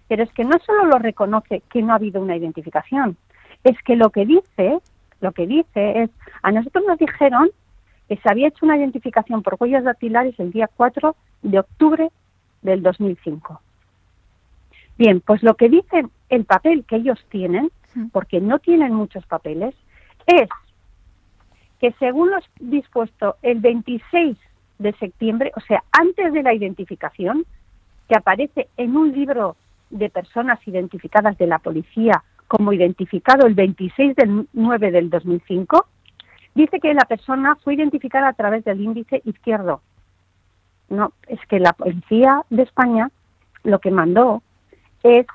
[0.09, 3.16] Pero es que no solo lo reconoce que no ha habido una identificación,
[3.62, 4.80] es que lo que dice,
[5.20, 6.11] lo que dice es,
[6.42, 7.50] a nosotros nos dijeron
[8.09, 12.11] que se había hecho una identificación por huellas dactilares el día 4 de octubre
[12.62, 13.61] del 2005.
[14.96, 17.70] Bien, pues lo que dice el papel que ellos tienen,
[18.12, 19.74] porque no tienen muchos papeles,
[20.26, 20.48] es
[21.80, 24.37] que según lo dispuesto el 26
[24.78, 27.44] de septiembre, o sea, antes de la identificación,
[28.09, 29.57] que aparece en un libro
[29.90, 35.87] de personas identificadas de la policía como identificado el 26 del 9 del 2005,
[36.54, 39.80] dice que la persona fue identificada a través del índice izquierdo.
[40.88, 43.11] No, es que la policía de España
[43.62, 44.42] lo que mandó
[45.04, 45.26] es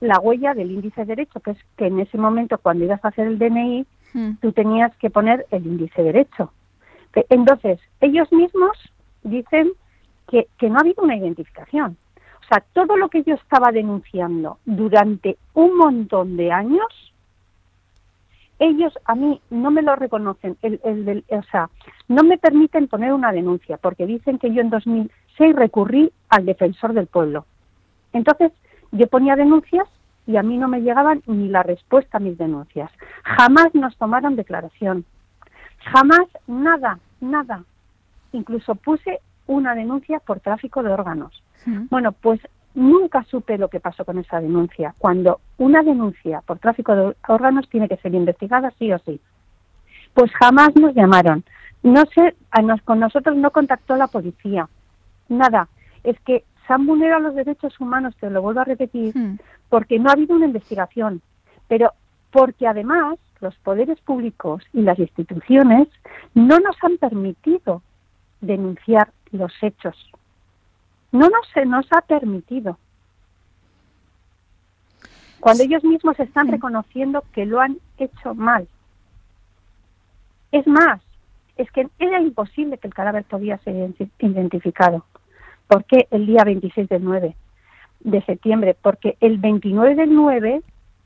[0.00, 3.26] la huella del índice derecho, que es que en ese momento cuando ibas a hacer
[3.26, 4.30] el DNI, hmm.
[4.40, 6.52] tú tenías que poner el índice derecho.
[7.30, 8.76] Entonces, ellos mismos
[9.22, 9.72] dicen
[10.28, 11.96] que, que no ha habido una identificación.
[12.16, 17.14] O sea, todo lo que yo estaba denunciando durante un montón de años,
[18.58, 21.70] ellos a mí no me lo reconocen, el, el, o sea,
[22.08, 26.92] no me permiten poner una denuncia porque dicen que yo en 2006 recurrí al defensor
[26.92, 27.46] del pueblo.
[28.12, 28.52] Entonces,
[28.94, 29.88] yo ponía denuncias
[30.26, 32.90] y a mí no me llegaban ni la respuesta a mis denuncias.
[33.24, 35.04] Jamás nos tomaron declaración.
[35.92, 37.64] Jamás nada, nada.
[38.32, 41.42] Incluso puse una denuncia por tráfico de órganos.
[41.90, 42.40] Bueno, pues
[42.74, 44.94] nunca supe lo que pasó con esa denuncia.
[44.98, 49.20] Cuando una denuncia por tráfico de órganos tiene que ser investigada sí o sí.
[50.14, 51.44] Pues jamás nos llamaron.
[51.82, 52.34] No sé,
[52.84, 54.68] con nosotros no contactó la policía.
[55.28, 55.68] Nada.
[56.02, 59.14] Es que se han vulnerado los derechos humanos, te lo vuelvo a repetir,
[59.68, 61.20] porque no ha habido una investigación.
[61.68, 61.92] Pero
[62.30, 65.88] porque además los poderes públicos y las instituciones
[66.34, 67.82] no nos han permitido
[68.40, 69.96] denunciar los hechos.
[71.12, 72.78] No nos, se nos ha permitido.
[75.40, 78.66] Cuando ellos mismos están reconociendo que lo han hecho mal.
[80.50, 81.00] Es más,
[81.56, 85.04] es que era imposible que el cadáver podía ser identificado.
[85.68, 87.36] ¿Por qué el día 26 del 9
[88.00, 88.76] de septiembre?
[88.80, 90.62] Porque el 29 del 9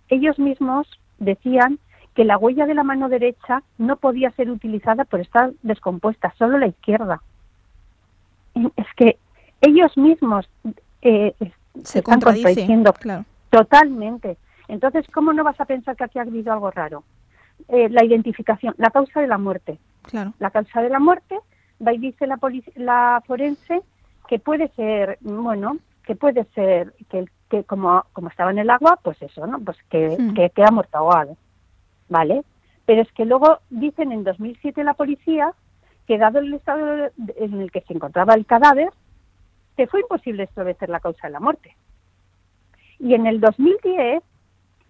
[0.08, 1.78] ellos mismos decían
[2.14, 6.58] que la huella de la mano derecha no podía ser utilizada por estar descompuesta, solo
[6.58, 7.22] la izquierda.
[8.76, 9.18] Es que
[9.60, 10.48] ellos mismos
[11.02, 11.34] eh,
[11.84, 12.92] se están contradiciendo
[13.50, 14.36] totalmente.
[14.66, 17.04] Entonces, ¿cómo no vas a pensar que aquí ha habido algo raro?
[17.68, 19.78] Eh, la identificación, la causa de la muerte.
[20.02, 20.32] Claro.
[20.38, 21.38] La causa de la muerte,
[21.84, 22.38] va y dice la,
[22.76, 23.82] la forense
[24.28, 28.98] que puede ser, bueno, que puede ser que, que como, como estaba en el agua,
[29.02, 29.58] pues eso, ¿no?
[29.60, 30.34] Pues que, hmm.
[30.34, 31.36] que queda muerto ahogado.
[32.08, 32.44] ¿vale?
[32.86, 35.52] Pero es que luego dicen en 2007 la policía
[36.06, 38.88] que dado el estado en el que se encontraba el cadáver,
[39.76, 41.76] que fue imposible establecer la causa de la muerte.
[42.98, 44.22] Y en el 2010,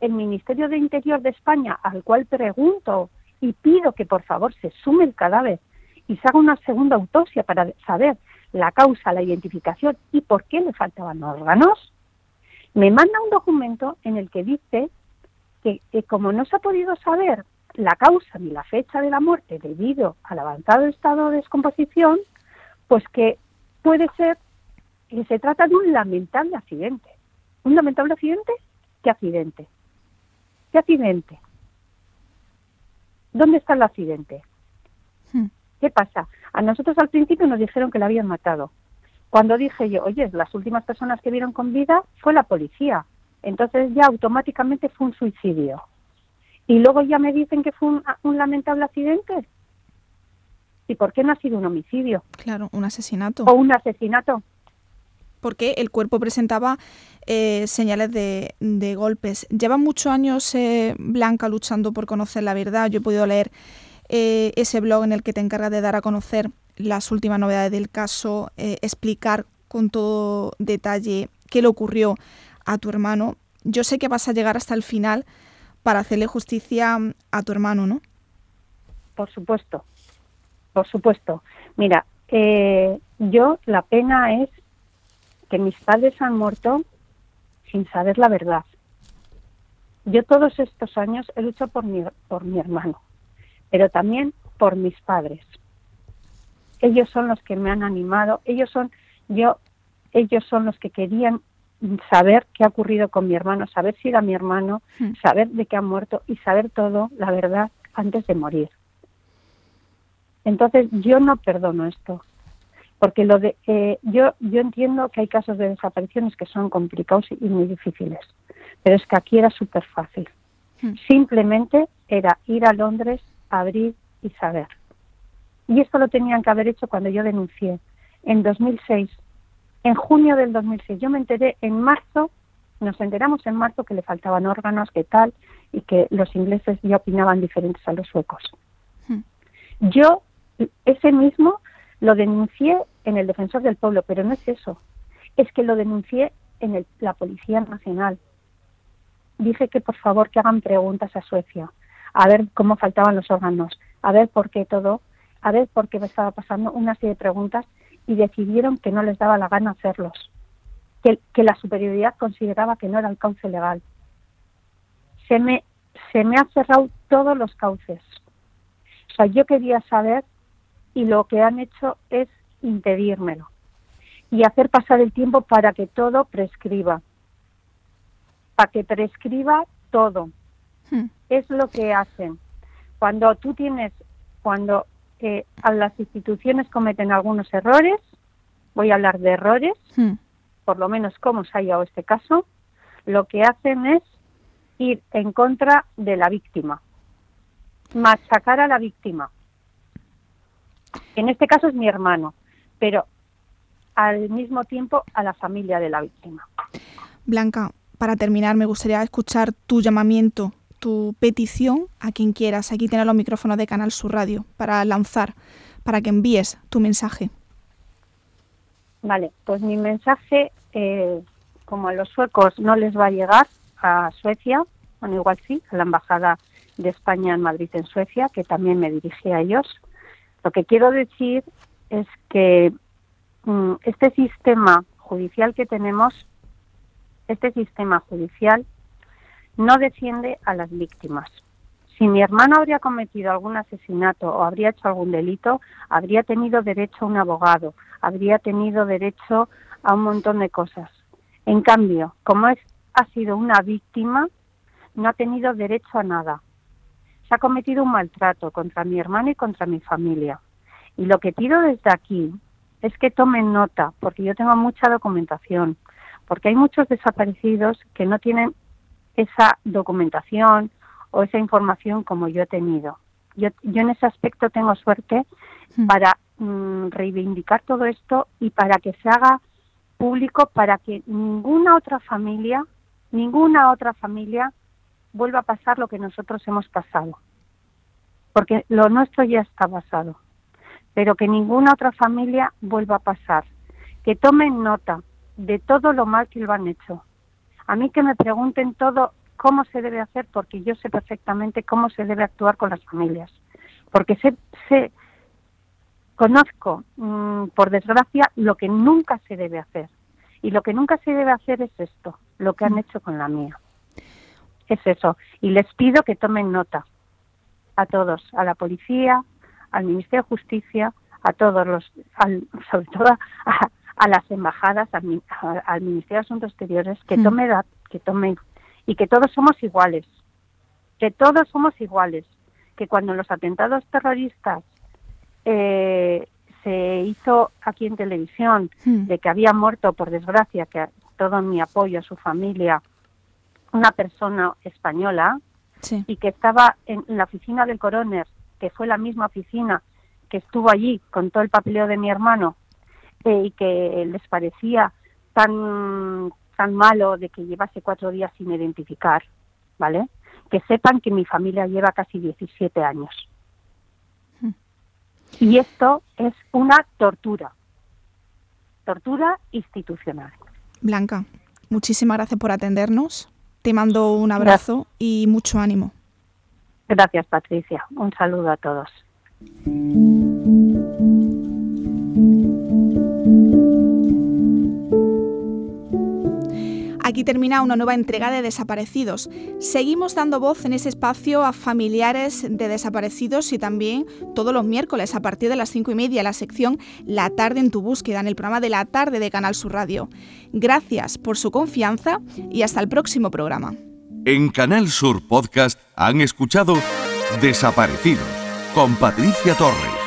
[0.00, 4.70] el Ministerio de Interior de España, al cual pregunto y pido que por favor se
[4.82, 5.58] sume el cadáver
[6.06, 8.16] y se haga una segunda autopsia para saber
[8.52, 11.92] la causa, la identificación y por qué le faltaban órganos,
[12.74, 14.88] me manda un documento en el que dice
[15.62, 19.58] que, como no se ha podido saber la causa ni la fecha de la muerte
[19.58, 22.18] debido al avanzado estado de descomposición,
[22.86, 23.38] pues que
[23.82, 24.38] puede ser
[25.08, 27.08] que se trata de un lamentable accidente.
[27.64, 28.52] ¿Un lamentable accidente?
[29.02, 29.66] ¿Qué accidente?
[30.72, 31.38] ¿Qué accidente?
[33.32, 34.42] ¿Dónde está el accidente?
[35.32, 35.46] Hmm.
[35.80, 36.28] ¿Qué pasa?
[36.58, 38.72] A nosotros al principio nos dijeron que la habían matado.
[39.30, 43.06] Cuando dije yo, oye, las últimas personas que vieron con vida fue la policía.
[43.44, 45.80] Entonces ya automáticamente fue un suicidio.
[46.66, 49.46] Y luego ya me dicen que fue un, lamentable accidente.
[50.88, 52.24] ¿Y por qué no ha sido un homicidio?
[52.32, 53.44] Claro, un asesinato.
[53.44, 54.42] O un asesinato.
[55.40, 56.76] Porque el cuerpo presentaba
[57.28, 59.46] eh, señales de, golpes.
[59.48, 62.90] Lleva muchos años eh, Blanca luchando por conocer la verdad.
[62.90, 63.52] Yo he podido leer
[64.08, 67.72] eh, ese blog en el que te encargas de dar a conocer las últimas novedades
[67.72, 72.14] del caso, explicar con todo detalle qué le ocurrió
[72.64, 75.24] a tu hermano, yo sé que vas a llegar hasta el final
[75.82, 76.98] para hacerle justicia
[77.30, 78.00] a tu hermano, ¿no?
[79.14, 79.84] Por supuesto,
[80.72, 81.42] por supuesto.
[81.76, 84.50] Mira, eh, yo la pena es
[85.50, 86.82] que mis padres han muerto
[87.70, 88.64] sin saber la verdad.
[90.04, 93.00] Yo todos estos años he luchado por mi, por mi hermano,
[93.70, 95.44] pero también por mis padres.
[96.80, 98.90] Ellos son los que me han animado, ellos son,
[99.28, 99.58] yo,
[100.12, 101.40] ellos son los que querían
[102.10, 105.12] saber qué ha ocurrido con mi hermano, saber si era mi hermano, hmm.
[105.22, 108.70] saber de qué ha muerto y saber todo, la verdad, antes de morir.
[110.44, 112.22] Entonces yo no perdono esto,
[112.98, 117.26] porque lo de, eh, yo, yo entiendo que hay casos de desapariciones que son complicados
[117.30, 118.20] y muy difíciles,
[118.82, 120.28] pero es que aquí era súper fácil.
[120.82, 120.94] Hmm.
[121.06, 123.20] Simplemente era ir a Londres,
[123.50, 124.68] abrir y saber.
[125.66, 127.78] Y esto lo tenían que haber hecho cuando yo denuncié
[128.22, 129.10] en 2006
[129.84, 131.00] en junio del 2006.
[131.00, 132.30] Yo me enteré en marzo,
[132.80, 135.32] nos enteramos en marzo que le faltaban órganos, que tal,
[135.72, 138.42] y que los ingleses ya opinaban diferentes a los suecos.
[139.06, 139.20] Hmm.
[139.80, 140.22] Yo
[140.84, 141.60] ese mismo
[142.00, 144.80] lo denuncié en el Defensor del Pueblo, pero no es eso.
[145.36, 148.18] Es que lo denuncié en la Policía Nacional.
[149.38, 151.70] dije que por favor que hagan preguntas a Suecia,
[152.12, 155.00] a ver cómo faltaban los órganos, a ver por qué todo,
[155.40, 157.66] a ver por qué me estaba pasando una serie de preguntas
[158.06, 160.30] y decidieron que no les daba la gana hacerlos,
[161.02, 163.82] que, que la superioridad consideraba que no era el cauce legal.
[165.28, 165.62] Se me,
[166.12, 168.00] se me ha cerrado todos los cauces.
[169.10, 170.24] O sea, yo quería saber
[170.94, 172.28] y lo que han hecho es
[172.62, 173.48] impedírmelo
[174.30, 177.02] y hacer pasar el tiempo para que todo prescriba,
[178.54, 180.30] para que prescriba todo.
[180.90, 181.06] Hmm.
[181.28, 182.38] Es lo que hacen.
[182.98, 183.92] Cuando tú tienes,
[184.42, 184.86] cuando
[185.20, 188.00] eh, a las instituciones cometen algunos errores,
[188.74, 190.12] voy a hablar de errores, hmm.
[190.64, 192.46] por lo menos como se ha llevado este caso,
[193.06, 194.02] lo que hacen es
[194.78, 196.80] ir en contra de la víctima,
[197.94, 199.30] machacar a la víctima.
[201.16, 202.34] En este caso es mi hermano,
[202.78, 203.06] pero
[203.94, 206.46] al mismo tiempo a la familia de la víctima.
[207.26, 212.72] Blanca, para terminar, me gustaría escuchar tu llamamiento, tu petición a quien quieras.
[212.72, 215.34] Aquí tienes los micrófonos de Canal Sur Radio para lanzar,
[215.82, 217.30] para que envíes tu mensaje.
[219.02, 221.20] Vale, pues mi mensaje, eh,
[221.64, 223.46] como a los suecos no les va a llegar
[223.80, 224.62] a Suecia,
[225.00, 226.38] bueno, igual sí, a la Embajada
[226.76, 229.66] de España en Madrid, en Suecia, que también me dirigí a ellos.
[230.42, 231.44] Lo que quiero decir
[231.90, 232.72] es que
[233.48, 236.12] Mm, este sistema judicial que tenemos,
[237.28, 238.66] este sistema judicial
[239.58, 241.30] no defiende a las víctimas.
[241.98, 246.98] Si mi hermano habría cometido algún asesinato o habría hecho algún delito, habría tenido derecho
[247.00, 249.48] a un abogado, habría tenido derecho
[249.82, 250.88] a un montón de cosas.
[251.44, 252.58] En cambio, como es,
[252.94, 254.28] ha sido una víctima,
[254.94, 256.40] no ha tenido derecho a nada.
[257.28, 260.40] Se ha cometido un maltrato contra mi hermano y contra mi familia.
[260.96, 262.32] Y lo que pido desde aquí
[262.80, 265.76] es que tomen nota, porque yo tengo mucha documentación,
[266.28, 268.54] porque hay muchos desaparecidos que no tienen
[269.22, 270.70] esa documentación
[271.10, 272.98] o esa información como yo he tenido.
[273.36, 275.24] Yo, yo en ese aspecto tengo suerte
[275.76, 275.86] hmm.
[275.86, 279.40] para mm, reivindicar todo esto y para que se haga
[279.96, 282.64] público para que ninguna otra familia,
[283.10, 284.52] ninguna otra familia
[285.12, 287.18] vuelva a pasar lo que nosotros hemos pasado.
[288.32, 290.16] Porque lo nuestro ya está pasado
[290.98, 293.44] pero que ninguna otra familia vuelva a pasar.
[294.02, 295.00] Que tomen nota
[295.36, 297.04] de todo lo mal que lo han hecho.
[297.68, 301.90] A mí que me pregunten todo cómo se debe hacer, porque yo sé perfectamente cómo
[301.90, 303.30] se debe actuar con las familias.
[303.92, 304.34] Porque sé,
[304.68, 304.90] sé
[306.16, 309.88] conozco, mm, por desgracia, lo que nunca se debe hacer.
[310.42, 312.78] Y lo que nunca se debe hacer es esto, lo que han mm.
[312.78, 313.58] hecho con la mía.
[314.66, 315.16] Es eso.
[315.40, 316.86] Y les pido que tomen nota
[317.76, 319.22] a todos, a la policía,
[319.70, 321.92] al Ministerio de Justicia, a todos los,
[322.70, 323.16] sobre todo
[323.46, 323.68] a,
[324.06, 327.22] las embajadas, al, Ministerio de Asuntos Exteriores, que mm.
[327.24, 327.48] tome
[327.90, 328.36] que tome
[328.86, 330.06] y que todos somos iguales,
[330.98, 332.24] que todos somos iguales,
[332.76, 334.62] que cuando los atentados terroristas
[335.44, 336.28] eh,
[336.62, 339.06] se hizo aquí en televisión mm.
[339.06, 340.86] de que había muerto, por desgracia, que
[341.16, 342.82] todo mi apoyo a su familia,
[343.72, 345.40] una persona española,
[346.06, 348.26] y que estaba en la oficina del coroner
[348.58, 349.82] que fue la misma oficina
[350.28, 352.56] que estuvo allí con todo el papeleo de mi hermano
[353.24, 354.92] eh, y que les parecía
[355.32, 359.22] tan tan malo de que llevase cuatro días sin identificar,
[359.78, 360.08] ¿vale?
[360.50, 363.10] Que sepan que mi familia lleva casi 17 años.
[364.40, 364.50] Hmm.
[365.38, 367.52] Y esto es una tortura,
[368.84, 370.32] tortura institucional.
[370.80, 371.24] Blanca,
[371.70, 373.28] muchísimas gracias por atendernos.
[373.62, 375.92] Te mando un abrazo y mucho ánimo.
[376.88, 377.84] Gracias, Patricia.
[377.94, 378.90] Un saludo a todos.
[387.08, 389.30] Aquí termina una nueva entrega de Desaparecidos.
[389.60, 394.04] Seguimos dando voz en ese espacio a familiares de desaparecidos y también
[394.34, 397.70] todos los miércoles a partir de las cinco y media la sección La tarde en
[397.70, 400.10] tu búsqueda en el programa de la tarde de Canal Sur Radio.
[400.52, 403.74] Gracias por su confianza y hasta el próximo programa.
[404.26, 406.74] En Canal Sur Podcast han escuchado
[407.40, 408.28] Desaparecidos
[408.74, 409.97] con Patricia Torres.